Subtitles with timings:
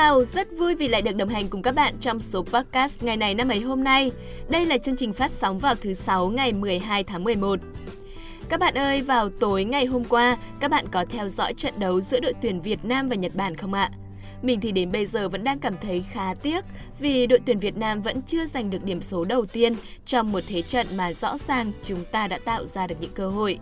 [0.00, 3.16] nào, rất vui vì lại được đồng hành cùng các bạn trong số podcast ngày
[3.16, 4.10] này năm ấy hôm nay.
[4.48, 7.60] Đây là chương trình phát sóng vào thứ sáu ngày 12 tháng 11.
[8.48, 12.00] Các bạn ơi, vào tối ngày hôm qua, các bạn có theo dõi trận đấu
[12.00, 13.90] giữa đội tuyển Việt Nam và Nhật Bản không ạ?
[14.42, 16.64] Mình thì đến bây giờ vẫn đang cảm thấy khá tiếc
[17.00, 19.74] vì đội tuyển Việt Nam vẫn chưa giành được điểm số đầu tiên
[20.06, 23.28] trong một thế trận mà rõ ràng chúng ta đã tạo ra được những cơ
[23.28, 23.58] hội.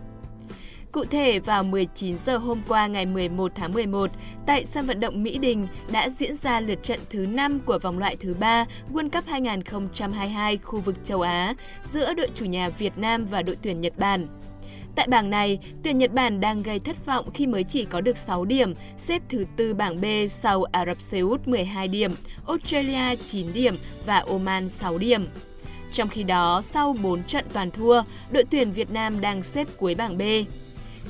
[0.91, 4.11] Cụ thể, vào 19 giờ hôm qua ngày 11 tháng 11,
[4.45, 7.99] tại sân vận động Mỹ Đình đã diễn ra lượt trận thứ 5 của vòng
[7.99, 11.53] loại thứ 3 World Cup 2022 khu vực châu Á
[11.93, 14.27] giữa đội chủ nhà Việt Nam và đội tuyển Nhật Bản.
[14.95, 18.17] Tại bảng này, tuyển Nhật Bản đang gây thất vọng khi mới chỉ có được
[18.17, 20.05] 6 điểm, xếp thứ tư bảng B
[20.41, 22.11] sau Ả Rập Xê Út 12 điểm,
[22.47, 23.75] Australia 9 điểm
[24.05, 25.27] và Oman 6 điểm.
[25.93, 29.95] Trong khi đó, sau 4 trận toàn thua, đội tuyển Việt Nam đang xếp cuối
[29.95, 30.21] bảng B.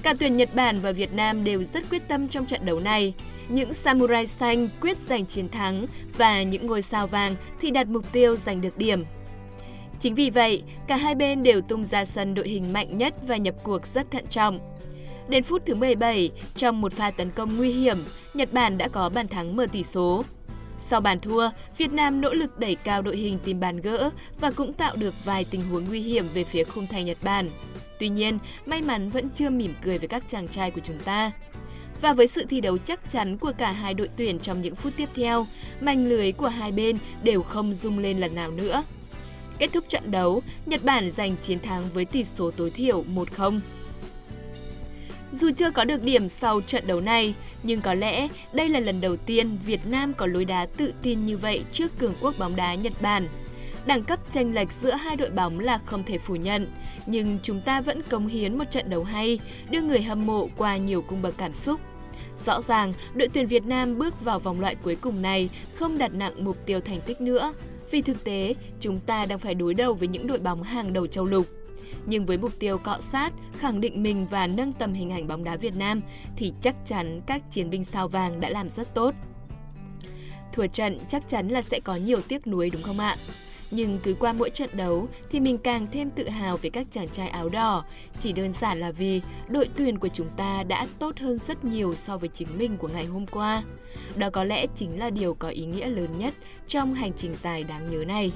[0.03, 3.13] Cả tuyển Nhật Bản và Việt Nam đều rất quyết tâm trong trận đấu này.
[3.49, 5.85] Những samurai xanh quyết giành chiến thắng
[6.17, 9.03] và những ngôi sao vàng thì đặt mục tiêu giành được điểm.
[9.99, 13.37] Chính vì vậy, cả hai bên đều tung ra sân đội hình mạnh nhất và
[13.37, 14.59] nhập cuộc rất thận trọng.
[15.27, 18.03] Đến phút thứ 17, trong một pha tấn công nguy hiểm,
[18.33, 20.23] Nhật Bản đã có bàn thắng mở tỷ số.
[20.79, 24.51] Sau bàn thua, Việt Nam nỗ lực đẩy cao đội hình tìm bàn gỡ và
[24.51, 27.49] cũng tạo được vài tình huống nguy hiểm về phía khung thành Nhật Bản.
[27.99, 31.31] Tuy nhiên, may mắn vẫn chưa mỉm cười với các chàng trai của chúng ta.
[32.01, 34.93] Và với sự thi đấu chắc chắn của cả hai đội tuyển trong những phút
[34.97, 35.47] tiếp theo,
[35.81, 38.83] mảnh lưới của hai bên đều không rung lên lần nào nữa.
[39.59, 43.59] Kết thúc trận đấu, Nhật Bản giành chiến thắng với tỷ số tối thiểu 1-0.
[45.31, 49.01] Dù chưa có được điểm sau trận đấu này, nhưng có lẽ đây là lần
[49.01, 52.55] đầu tiên Việt Nam có lối đá tự tin như vậy trước cường quốc bóng
[52.55, 53.27] đá Nhật Bản.
[53.85, 56.67] Đẳng cấp tranh lệch giữa hai đội bóng là không thể phủ nhận,
[57.05, 60.77] nhưng chúng ta vẫn cống hiến một trận đấu hay, đưa người hâm mộ qua
[60.77, 61.79] nhiều cung bậc cảm xúc.
[62.45, 66.13] Rõ ràng, đội tuyển Việt Nam bước vào vòng loại cuối cùng này không đặt
[66.13, 67.53] nặng mục tiêu thành tích nữa,
[67.91, 71.07] vì thực tế chúng ta đang phải đối đầu với những đội bóng hàng đầu
[71.07, 71.45] châu lục.
[72.05, 75.43] Nhưng với mục tiêu cọ sát, khẳng định mình và nâng tầm hình ảnh bóng
[75.43, 76.01] đá Việt Nam
[76.37, 79.15] thì chắc chắn các chiến binh sao vàng đã làm rất tốt.
[80.53, 83.17] Thua trận chắc chắn là sẽ có nhiều tiếc nuối đúng không ạ?
[83.71, 87.09] Nhưng cứ qua mỗi trận đấu thì mình càng thêm tự hào về các chàng
[87.09, 87.85] trai áo đỏ.
[88.19, 91.95] Chỉ đơn giản là vì đội tuyển của chúng ta đã tốt hơn rất nhiều
[91.95, 93.63] so với chính mình của ngày hôm qua.
[94.15, 96.33] Đó có lẽ chính là điều có ý nghĩa lớn nhất
[96.67, 98.31] trong hành trình dài đáng nhớ này.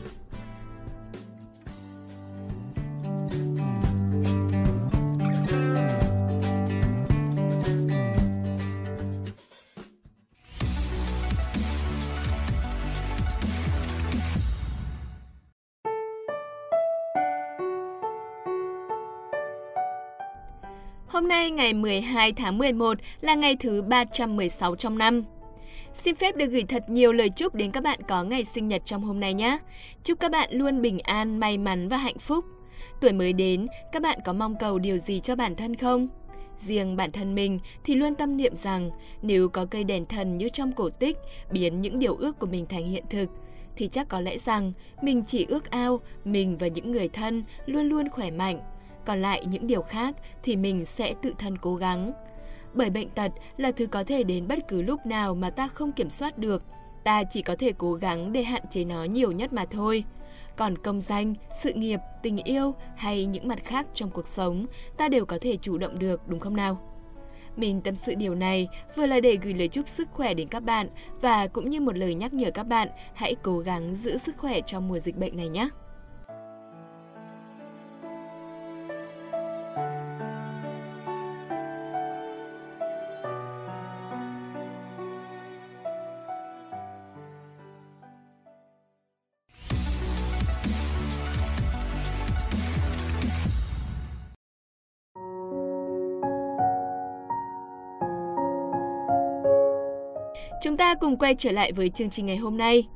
[21.43, 25.23] Nay ngày 12 tháng 11 là ngày thứ 316 trong năm.
[25.93, 28.81] Xin phép được gửi thật nhiều lời chúc đến các bạn có ngày sinh nhật
[28.85, 29.57] trong hôm nay nhé.
[30.03, 32.45] Chúc các bạn luôn bình an, may mắn và hạnh phúc.
[33.01, 36.07] Tuổi mới đến, các bạn có mong cầu điều gì cho bản thân không?
[36.59, 38.89] Riêng bản thân mình thì luôn tâm niệm rằng
[39.21, 41.17] nếu có cây đèn thần như trong cổ tích
[41.51, 43.29] biến những điều ước của mình thành hiện thực,
[43.75, 47.89] thì chắc có lẽ rằng mình chỉ ước ao mình và những người thân luôn
[47.89, 48.59] luôn khỏe mạnh,
[49.05, 52.11] còn lại những điều khác thì mình sẽ tự thân cố gắng.
[52.73, 55.91] Bởi bệnh tật là thứ có thể đến bất cứ lúc nào mà ta không
[55.91, 56.63] kiểm soát được,
[57.03, 60.03] ta chỉ có thể cố gắng để hạn chế nó nhiều nhất mà thôi.
[60.55, 61.33] Còn công danh,
[61.63, 64.65] sự nghiệp, tình yêu hay những mặt khác trong cuộc sống,
[64.97, 66.77] ta đều có thể chủ động được đúng không nào?
[67.55, 70.63] Mình tâm sự điều này vừa là để gửi lời chúc sức khỏe đến các
[70.63, 70.89] bạn
[71.21, 74.61] và cũng như một lời nhắc nhở các bạn hãy cố gắng giữ sức khỏe
[74.61, 75.69] trong mùa dịch bệnh này nhé.
[100.63, 102.88] Chúng ta cùng quay trở lại với chương trình ngày hôm nay.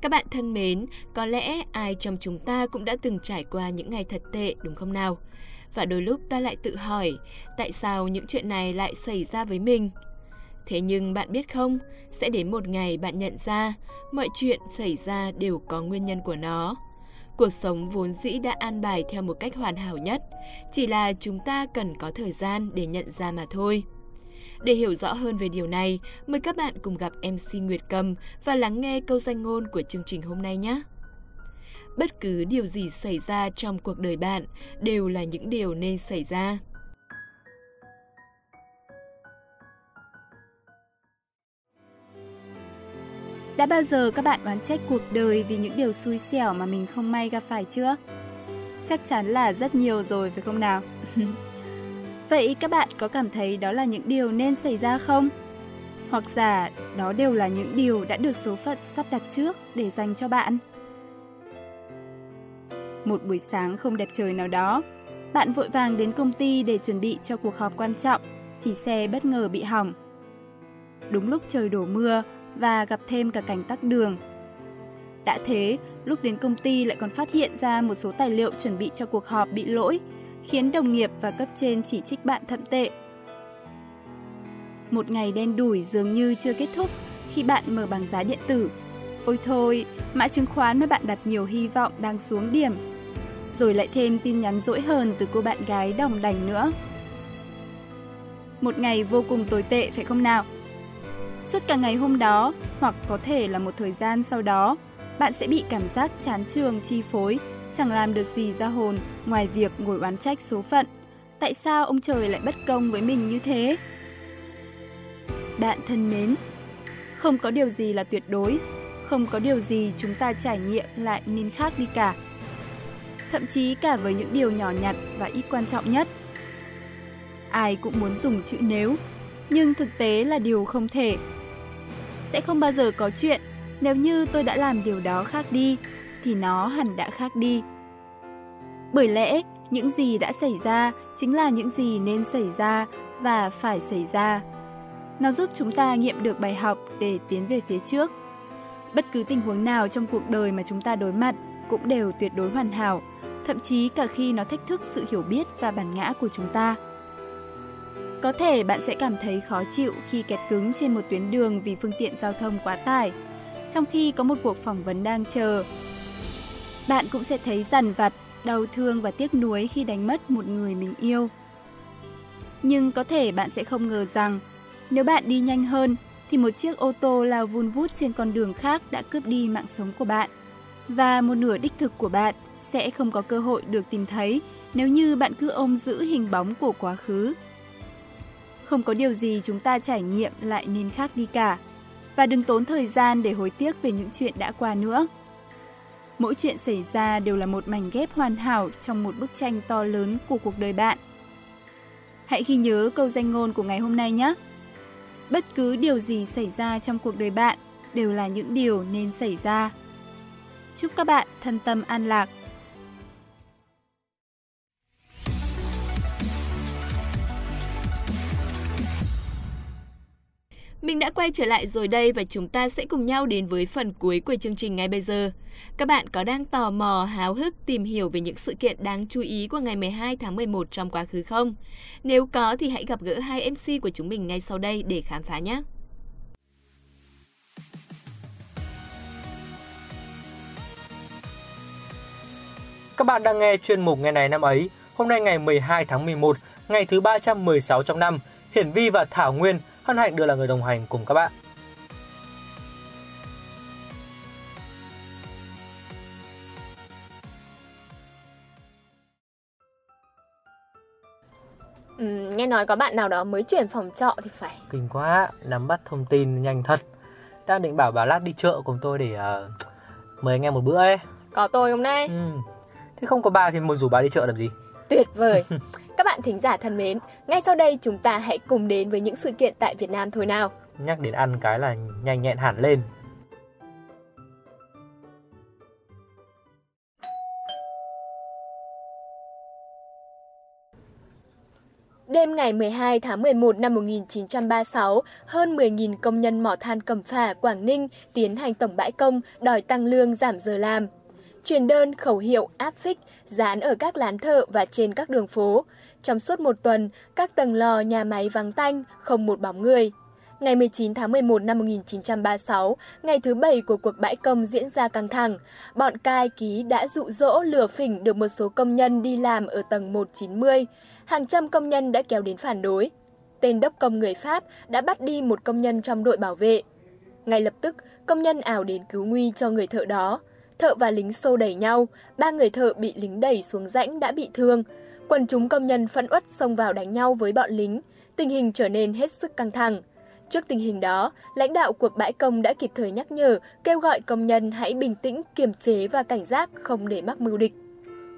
[0.00, 3.70] Các bạn thân mến, có lẽ ai trong chúng ta cũng đã từng trải qua
[3.70, 5.18] những ngày thật tệ đúng không nào?
[5.74, 7.12] Và đôi lúc ta lại tự hỏi,
[7.56, 9.90] tại sao những chuyện này lại xảy ra với mình?
[10.66, 11.78] Thế nhưng bạn biết không,
[12.10, 13.74] sẽ đến một ngày bạn nhận ra,
[14.12, 16.76] mọi chuyện xảy ra đều có nguyên nhân của nó.
[17.36, 20.22] Cuộc sống vốn dĩ đã an bài theo một cách hoàn hảo nhất,
[20.72, 23.82] chỉ là chúng ta cần có thời gian để nhận ra mà thôi.
[24.64, 28.14] Để hiểu rõ hơn về điều này, mời các bạn cùng gặp MC Nguyệt Cầm
[28.44, 30.82] và lắng nghe câu danh ngôn của chương trình hôm nay nhé.
[31.96, 34.44] Bất cứ điều gì xảy ra trong cuộc đời bạn
[34.80, 36.58] đều là những điều nên xảy ra.
[43.56, 46.66] Đã bao giờ các bạn oán trách cuộc đời vì những điều xui xẻo mà
[46.66, 47.96] mình không may gặp phải chưa?
[48.86, 50.82] Chắc chắn là rất nhiều rồi phải không nào?
[52.32, 55.28] Vậy các bạn có cảm thấy đó là những điều nên xảy ra không?
[56.10, 59.90] Hoặc giả đó đều là những điều đã được số phận sắp đặt trước để
[59.90, 60.58] dành cho bạn?
[63.04, 64.82] Một buổi sáng không đẹp trời nào đó,
[65.32, 68.20] bạn vội vàng đến công ty để chuẩn bị cho cuộc họp quan trọng
[68.62, 69.92] thì xe bất ngờ bị hỏng.
[71.10, 72.22] Đúng lúc trời đổ mưa
[72.56, 74.16] và gặp thêm cả cảnh tắc đường.
[75.24, 78.50] Đã thế, lúc đến công ty lại còn phát hiện ra một số tài liệu
[78.62, 80.00] chuẩn bị cho cuộc họp bị lỗi,
[80.44, 82.90] khiến đồng nghiệp và cấp trên chỉ trích bạn thậm tệ.
[84.90, 86.90] Một ngày đen đủi dường như chưa kết thúc
[87.34, 88.70] khi bạn mở bảng giá điện tử.
[89.24, 89.84] Ôi thôi,
[90.14, 92.72] mã chứng khoán mà bạn đặt nhiều hy vọng đang xuống điểm.
[93.58, 96.72] Rồi lại thêm tin nhắn dỗi hờn từ cô bạn gái đồng đành nữa.
[98.60, 100.44] Một ngày vô cùng tồi tệ phải không nào?
[101.46, 104.76] Suốt cả ngày hôm đó, hoặc có thể là một thời gian sau đó,
[105.18, 107.38] bạn sẽ bị cảm giác chán trường chi phối,
[107.74, 110.86] chẳng làm được gì ra hồn ngoài việc ngồi oán trách số phận.
[111.38, 113.76] Tại sao ông trời lại bất công với mình như thế?
[115.58, 116.34] Bạn thân mến,
[117.16, 118.58] không có điều gì là tuyệt đối,
[119.04, 122.14] không có điều gì chúng ta trải nghiệm lại nên khác đi cả.
[123.32, 126.08] Thậm chí cả với những điều nhỏ nhặt và ít quan trọng nhất.
[127.50, 128.96] Ai cũng muốn dùng chữ nếu,
[129.50, 131.16] nhưng thực tế là điều không thể.
[132.32, 133.40] Sẽ không bao giờ có chuyện
[133.80, 135.76] nếu như tôi đã làm điều đó khác đi
[136.22, 137.62] thì nó hẳn đã khác đi.
[138.92, 139.40] Bởi lẽ,
[139.70, 142.86] những gì đã xảy ra chính là những gì nên xảy ra
[143.20, 144.40] và phải xảy ra.
[145.20, 148.10] Nó giúp chúng ta nghiệm được bài học để tiến về phía trước.
[148.94, 151.34] Bất cứ tình huống nào trong cuộc đời mà chúng ta đối mặt
[151.68, 153.02] cũng đều tuyệt đối hoàn hảo,
[153.44, 156.48] thậm chí cả khi nó thách thức sự hiểu biết và bản ngã của chúng
[156.48, 156.74] ta.
[158.22, 161.62] Có thể bạn sẽ cảm thấy khó chịu khi kẹt cứng trên một tuyến đường
[161.62, 163.12] vì phương tiện giao thông quá tải,
[163.70, 165.64] trong khi có một cuộc phỏng vấn đang chờ.
[166.88, 168.12] Bạn cũng sẽ thấy dằn vặt,
[168.44, 171.28] đau thương và tiếc nuối khi đánh mất một người mình yêu.
[172.62, 174.38] Nhưng có thể bạn sẽ không ngờ rằng
[174.90, 175.96] nếu bạn đi nhanh hơn
[176.30, 179.48] thì một chiếc ô tô lao vun vút trên con đường khác đã cướp đi
[179.48, 180.30] mạng sống của bạn.
[180.88, 182.34] Và một nửa đích thực của bạn
[182.72, 184.40] sẽ không có cơ hội được tìm thấy
[184.74, 187.34] nếu như bạn cứ ôm giữ hình bóng của quá khứ.
[188.64, 191.58] Không có điều gì chúng ta trải nghiệm lại nên khác đi cả.
[192.16, 195.06] Và đừng tốn thời gian để hối tiếc về những chuyện đã qua nữa.
[196.22, 199.60] Mỗi chuyện xảy ra đều là một mảnh ghép hoàn hảo trong một bức tranh
[199.68, 200.98] to lớn của cuộc đời bạn.
[202.26, 204.34] Hãy ghi nhớ câu danh ngôn của ngày hôm nay nhé.
[205.30, 207.58] Bất cứ điều gì xảy ra trong cuộc đời bạn
[207.94, 209.70] đều là những điều nên xảy ra.
[210.76, 212.28] Chúc các bạn thân tâm an lạc.
[220.82, 223.66] Mình đã quay trở lại rồi đây và chúng ta sẽ cùng nhau đến với
[223.66, 225.30] phần cuối của chương trình ngay bây giờ.
[225.76, 229.06] Các bạn có đang tò mò, háo hức tìm hiểu về những sự kiện đáng
[229.06, 231.54] chú ý của ngày 12 tháng 11 trong quá khứ không?
[232.04, 235.00] Nếu có thì hãy gặp gỡ hai MC của chúng mình ngay sau đây để
[235.00, 235.62] khám phá nhé.
[242.96, 244.70] Các bạn đang nghe chuyên mục ngày này năm ấy.
[244.94, 246.36] Hôm nay ngày 12 tháng 11,
[246.68, 248.18] ngày thứ 316 trong năm,
[248.54, 251.32] Hiển Vi và Thảo Nguyên hân hạnh đưa là người đồng hành cùng các bạn.
[261.98, 262.04] Ừ,
[262.36, 264.56] nghe nói có bạn nào đó mới chuyển phòng trọ thì phải.
[264.70, 266.80] Kinh quá, nắm bắt thông tin nhanh thật.
[267.46, 269.52] Đang định bảo bà lát đi chợ cùng tôi để uh,
[270.20, 270.96] mời anh em một bữa ấy.
[271.32, 272.06] Có tôi hôm nay.
[272.06, 272.30] Ừ.
[272.96, 274.50] Thế không có bà thì một rủ bà đi chợ làm gì?
[274.88, 275.44] Tuyệt vời.
[275.96, 279.00] Các bạn thính giả thân mến, ngay sau đây chúng ta hãy cùng đến với
[279.00, 280.52] những sự kiện tại Việt Nam thôi nào.
[280.78, 282.82] Nhắc đến ăn cái là nhanh nhẹn hẳn lên.
[292.08, 297.34] Đêm ngày 12 tháng 11 năm 1936, hơn 10.000 công nhân mỏ than Cẩm Phả,
[297.34, 300.86] Quảng Ninh tiến hành tổng bãi công đòi tăng lương giảm giờ làm.
[301.44, 305.26] Truyền đơn khẩu hiệu áp phích dán ở các lán thợ và trên các đường
[305.26, 305.64] phố.
[306.02, 309.92] Trong suốt một tuần, các tầng lò nhà máy vắng tanh, không một bóng người.
[310.40, 314.88] Ngày 19 tháng 11 năm 1936, ngày thứ bảy của cuộc bãi công diễn ra
[314.88, 315.38] căng thẳng,
[315.74, 319.46] bọn cai ký đã dụ dỗ lừa phỉnh được một số công nhân đi làm
[319.46, 320.66] ở tầng 190.
[321.04, 322.90] Hàng trăm công nhân đã kéo đến phản đối.
[323.40, 326.62] Tên đốc công người Pháp đã bắt đi một công nhân trong đội bảo vệ.
[327.26, 330.20] Ngay lập tức, công nhân ảo đến cứu nguy cho người thợ đó.
[330.58, 334.12] Thợ và lính xô đẩy nhau, ba người thợ bị lính đẩy xuống rãnh đã
[334.12, 334.62] bị thương.
[335.08, 337.80] Quần chúng công nhân phẫn uất xông vào đánh nhau với bọn lính.
[338.16, 339.82] Tình hình trở nên hết sức căng thẳng.
[340.30, 343.80] Trước tình hình đó, lãnh đạo cuộc bãi công đã kịp thời nhắc nhở, kêu
[343.80, 347.36] gọi công nhân hãy bình tĩnh, kiềm chế và cảnh giác không để mắc mưu
[347.36, 347.52] địch.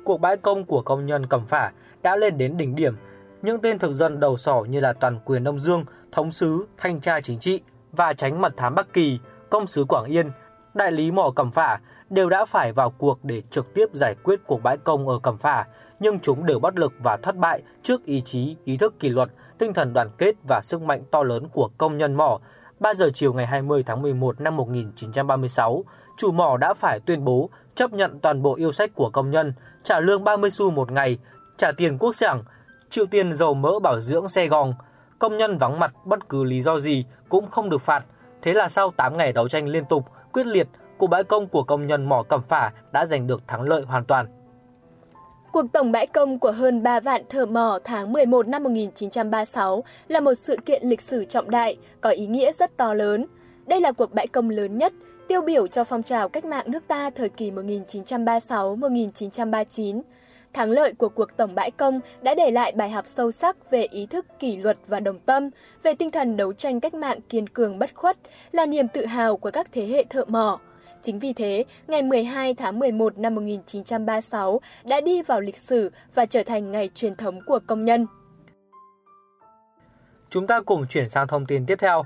[0.04, 1.72] Cuộc bãi công của công nhân Cẩm Phả
[2.02, 2.94] đã lên đến đỉnh điểm.
[3.42, 7.00] Những tên thực dân đầu sỏ như là toàn quyền Đông Dương, thống sứ, thanh
[7.00, 7.60] tra chính trị
[7.92, 9.18] và tránh mật thám Bắc Kỳ,
[9.50, 10.30] công sứ Quảng Yên,
[10.74, 11.80] đại lý mỏ Cẩm Phả
[12.14, 15.38] đều đã phải vào cuộc để trực tiếp giải quyết cuộc bãi công ở Cẩm
[15.38, 15.66] Phả,
[16.00, 19.28] nhưng chúng đều bất lực và thất bại trước ý chí, ý thức kỷ luật,
[19.58, 22.38] tinh thần đoàn kết và sức mạnh to lớn của công nhân mỏ.
[22.80, 25.84] 3 giờ chiều ngày 20 tháng 11 năm 1936,
[26.16, 29.52] chủ mỏ đã phải tuyên bố chấp nhận toàn bộ yêu sách của công nhân,
[29.82, 31.18] trả lương 30 xu một ngày,
[31.56, 32.42] trả tiền quốc sản,
[32.90, 34.74] chịu tiền dầu mỡ bảo dưỡng xe gòn.
[35.18, 38.04] Công nhân vắng mặt bất cứ lý do gì cũng không được phạt.
[38.42, 40.68] Thế là sau 8 ngày đấu tranh liên tục, quyết liệt,
[40.98, 44.04] cuộc bãi công của công nhân mỏ Cẩm Phả đã giành được thắng lợi hoàn
[44.04, 44.26] toàn.
[45.52, 50.20] Cuộc tổng bãi công của hơn 3 vạn thợ mỏ tháng 11 năm 1936 là
[50.20, 53.26] một sự kiện lịch sử trọng đại, có ý nghĩa rất to lớn.
[53.66, 54.92] Đây là cuộc bãi công lớn nhất,
[55.28, 60.02] tiêu biểu cho phong trào cách mạng nước ta thời kỳ 1936-1939.
[60.52, 63.82] Thắng lợi của cuộc tổng bãi công đã để lại bài học sâu sắc về
[63.82, 65.50] ý thức kỷ luật và đồng tâm,
[65.82, 68.16] về tinh thần đấu tranh cách mạng kiên cường bất khuất,
[68.52, 70.60] là niềm tự hào của các thế hệ thợ mỏ.
[71.04, 76.26] Chính vì thế, ngày 12 tháng 11 năm 1936 đã đi vào lịch sử và
[76.26, 78.06] trở thành ngày truyền thống của công nhân.
[80.30, 82.04] Chúng ta cùng chuyển sang thông tin tiếp theo.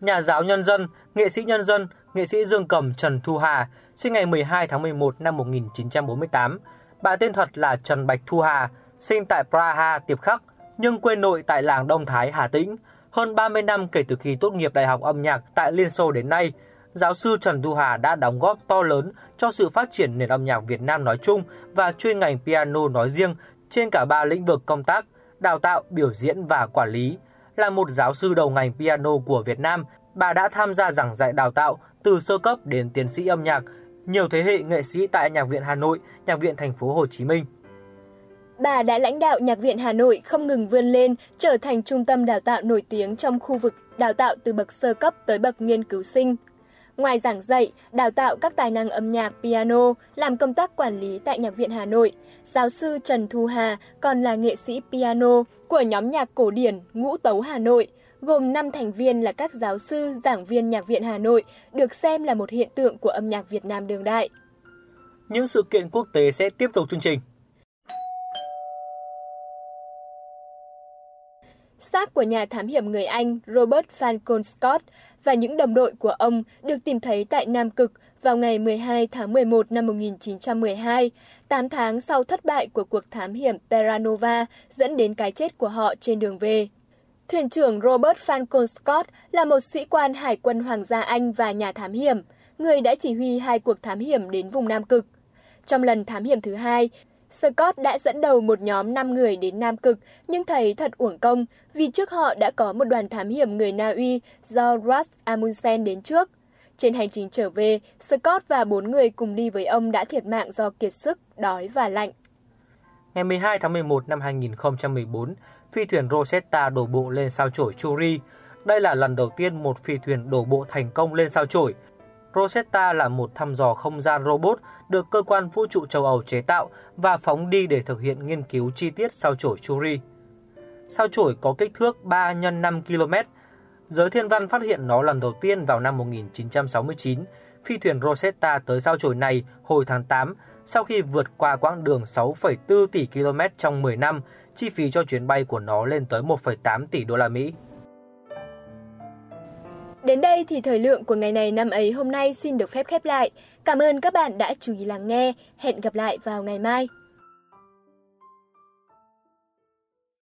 [0.00, 3.68] Nhà giáo nhân dân, nghệ sĩ nhân dân, nghệ sĩ dương cầm Trần Thu Hà,
[3.96, 6.58] sinh ngày 12 tháng 11 năm 1948.
[7.02, 8.70] Bà tên thật là Trần Bạch Thu Hà,
[9.00, 10.42] sinh tại Praha, Tiệp Khắc,
[10.78, 12.76] nhưng quê nội tại làng Đông Thái, Hà Tĩnh.
[13.10, 16.12] Hơn 30 năm kể từ khi tốt nghiệp Đại học âm nhạc tại Liên Xô
[16.12, 16.52] đến nay,
[16.94, 20.28] giáo sư Trần Thu Hà đã đóng góp to lớn cho sự phát triển nền
[20.28, 21.42] âm nhạc Việt Nam nói chung
[21.72, 23.34] và chuyên ngành piano nói riêng
[23.70, 25.06] trên cả ba lĩnh vực công tác,
[25.40, 27.18] đào tạo, biểu diễn và quản lý.
[27.56, 31.14] Là một giáo sư đầu ngành piano của Việt Nam, bà đã tham gia giảng
[31.14, 33.62] dạy đào tạo từ sơ cấp đến tiến sĩ âm nhạc,
[34.06, 37.06] nhiều thế hệ nghệ sĩ tại Nhạc viện Hà Nội, Nhạc viện Thành phố Hồ
[37.06, 37.44] Chí Minh.
[38.58, 42.04] Bà đã lãnh đạo Nhạc viện Hà Nội không ngừng vươn lên, trở thành trung
[42.04, 45.38] tâm đào tạo nổi tiếng trong khu vực đào tạo từ bậc sơ cấp tới
[45.38, 46.36] bậc nghiên cứu sinh.
[47.00, 51.00] Ngoài giảng dạy, đào tạo các tài năng âm nhạc piano, làm công tác quản
[51.00, 52.12] lý tại Nhạc viện Hà Nội,
[52.44, 56.80] giáo sư Trần Thu Hà còn là nghệ sĩ piano của nhóm nhạc cổ điển
[56.92, 57.88] Ngũ Tấu Hà Nội,
[58.20, 61.94] gồm 5 thành viên là các giáo sư, giảng viên Nhạc viện Hà Nội, được
[61.94, 64.28] xem là một hiện tượng của âm nhạc Việt Nam đương đại.
[65.28, 67.20] Những sự kiện quốc tế sẽ tiếp tục chương trình.
[71.78, 74.82] Xác của nhà thám hiểm người Anh Robert Falcon Scott
[75.24, 79.06] và những đồng đội của ông được tìm thấy tại Nam Cực vào ngày 12
[79.06, 81.10] tháng 11 năm 1912,
[81.48, 85.58] 8 tháng sau thất bại của cuộc thám hiểm Terra Nova dẫn đến cái chết
[85.58, 86.68] của họ trên đường về.
[87.28, 91.52] Thuyền trưởng Robert Falcon Scott là một sĩ quan hải quân Hoàng gia Anh và
[91.52, 92.22] nhà thám hiểm,
[92.58, 95.06] người đã chỉ huy hai cuộc thám hiểm đến vùng Nam Cực.
[95.66, 96.90] Trong lần thám hiểm thứ hai,
[97.30, 101.18] Scott đã dẫn đầu một nhóm 5 người đến Nam Cực, nhưng thấy thật uổng
[101.18, 105.10] công vì trước họ đã có một đoàn thám hiểm người Na Uy do Russ
[105.24, 106.30] Amundsen đến trước.
[106.76, 110.26] Trên hành trình trở về, Scott và bốn người cùng đi với ông đã thiệt
[110.26, 112.10] mạng do kiệt sức, đói và lạnh.
[113.14, 115.34] Ngày 12 tháng 11 năm 2014,
[115.72, 118.20] phi thuyền Rosetta đổ bộ lên sao chổi Churi.
[118.64, 121.74] Đây là lần đầu tiên một phi thuyền đổ bộ thành công lên sao chổi.
[122.34, 124.58] Rosetta là một thăm dò không gian robot
[124.88, 128.26] được cơ quan vũ trụ châu Âu chế tạo và phóng đi để thực hiện
[128.26, 130.00] nghiên cứu chi tiết sao chổi Churi.
[130.88, 133.14] Sao chổi có kích thước 3 x 5 km.
[133.88, 137.24] Giới thiên văn phát hiện nó lần đầu tiên vào năm 1969.
[137.64, 140.34] Phi thuyền Rosetta tới sao chổi này hồi tháng 8
[140.72, 144.20] sau khi vượt qua quãng đường 6,4 tỷ km trong 10 năm,
[144.56, 147.52] chi phí cho chuyến bay của nó lên tới 1,8 tỷ đô la Mỹ.
[150.04, 152.86] Đến đây thì thời lượng của ngày này năm ấy hôm nay xin được phép
[152.86, 153.30] khép lại.
[153.64, 155.32] Cảm ơn các bạn đã chú ý lắng nghe.
[155.58, 156.88] Hẹn gặp lại vào ngày mai.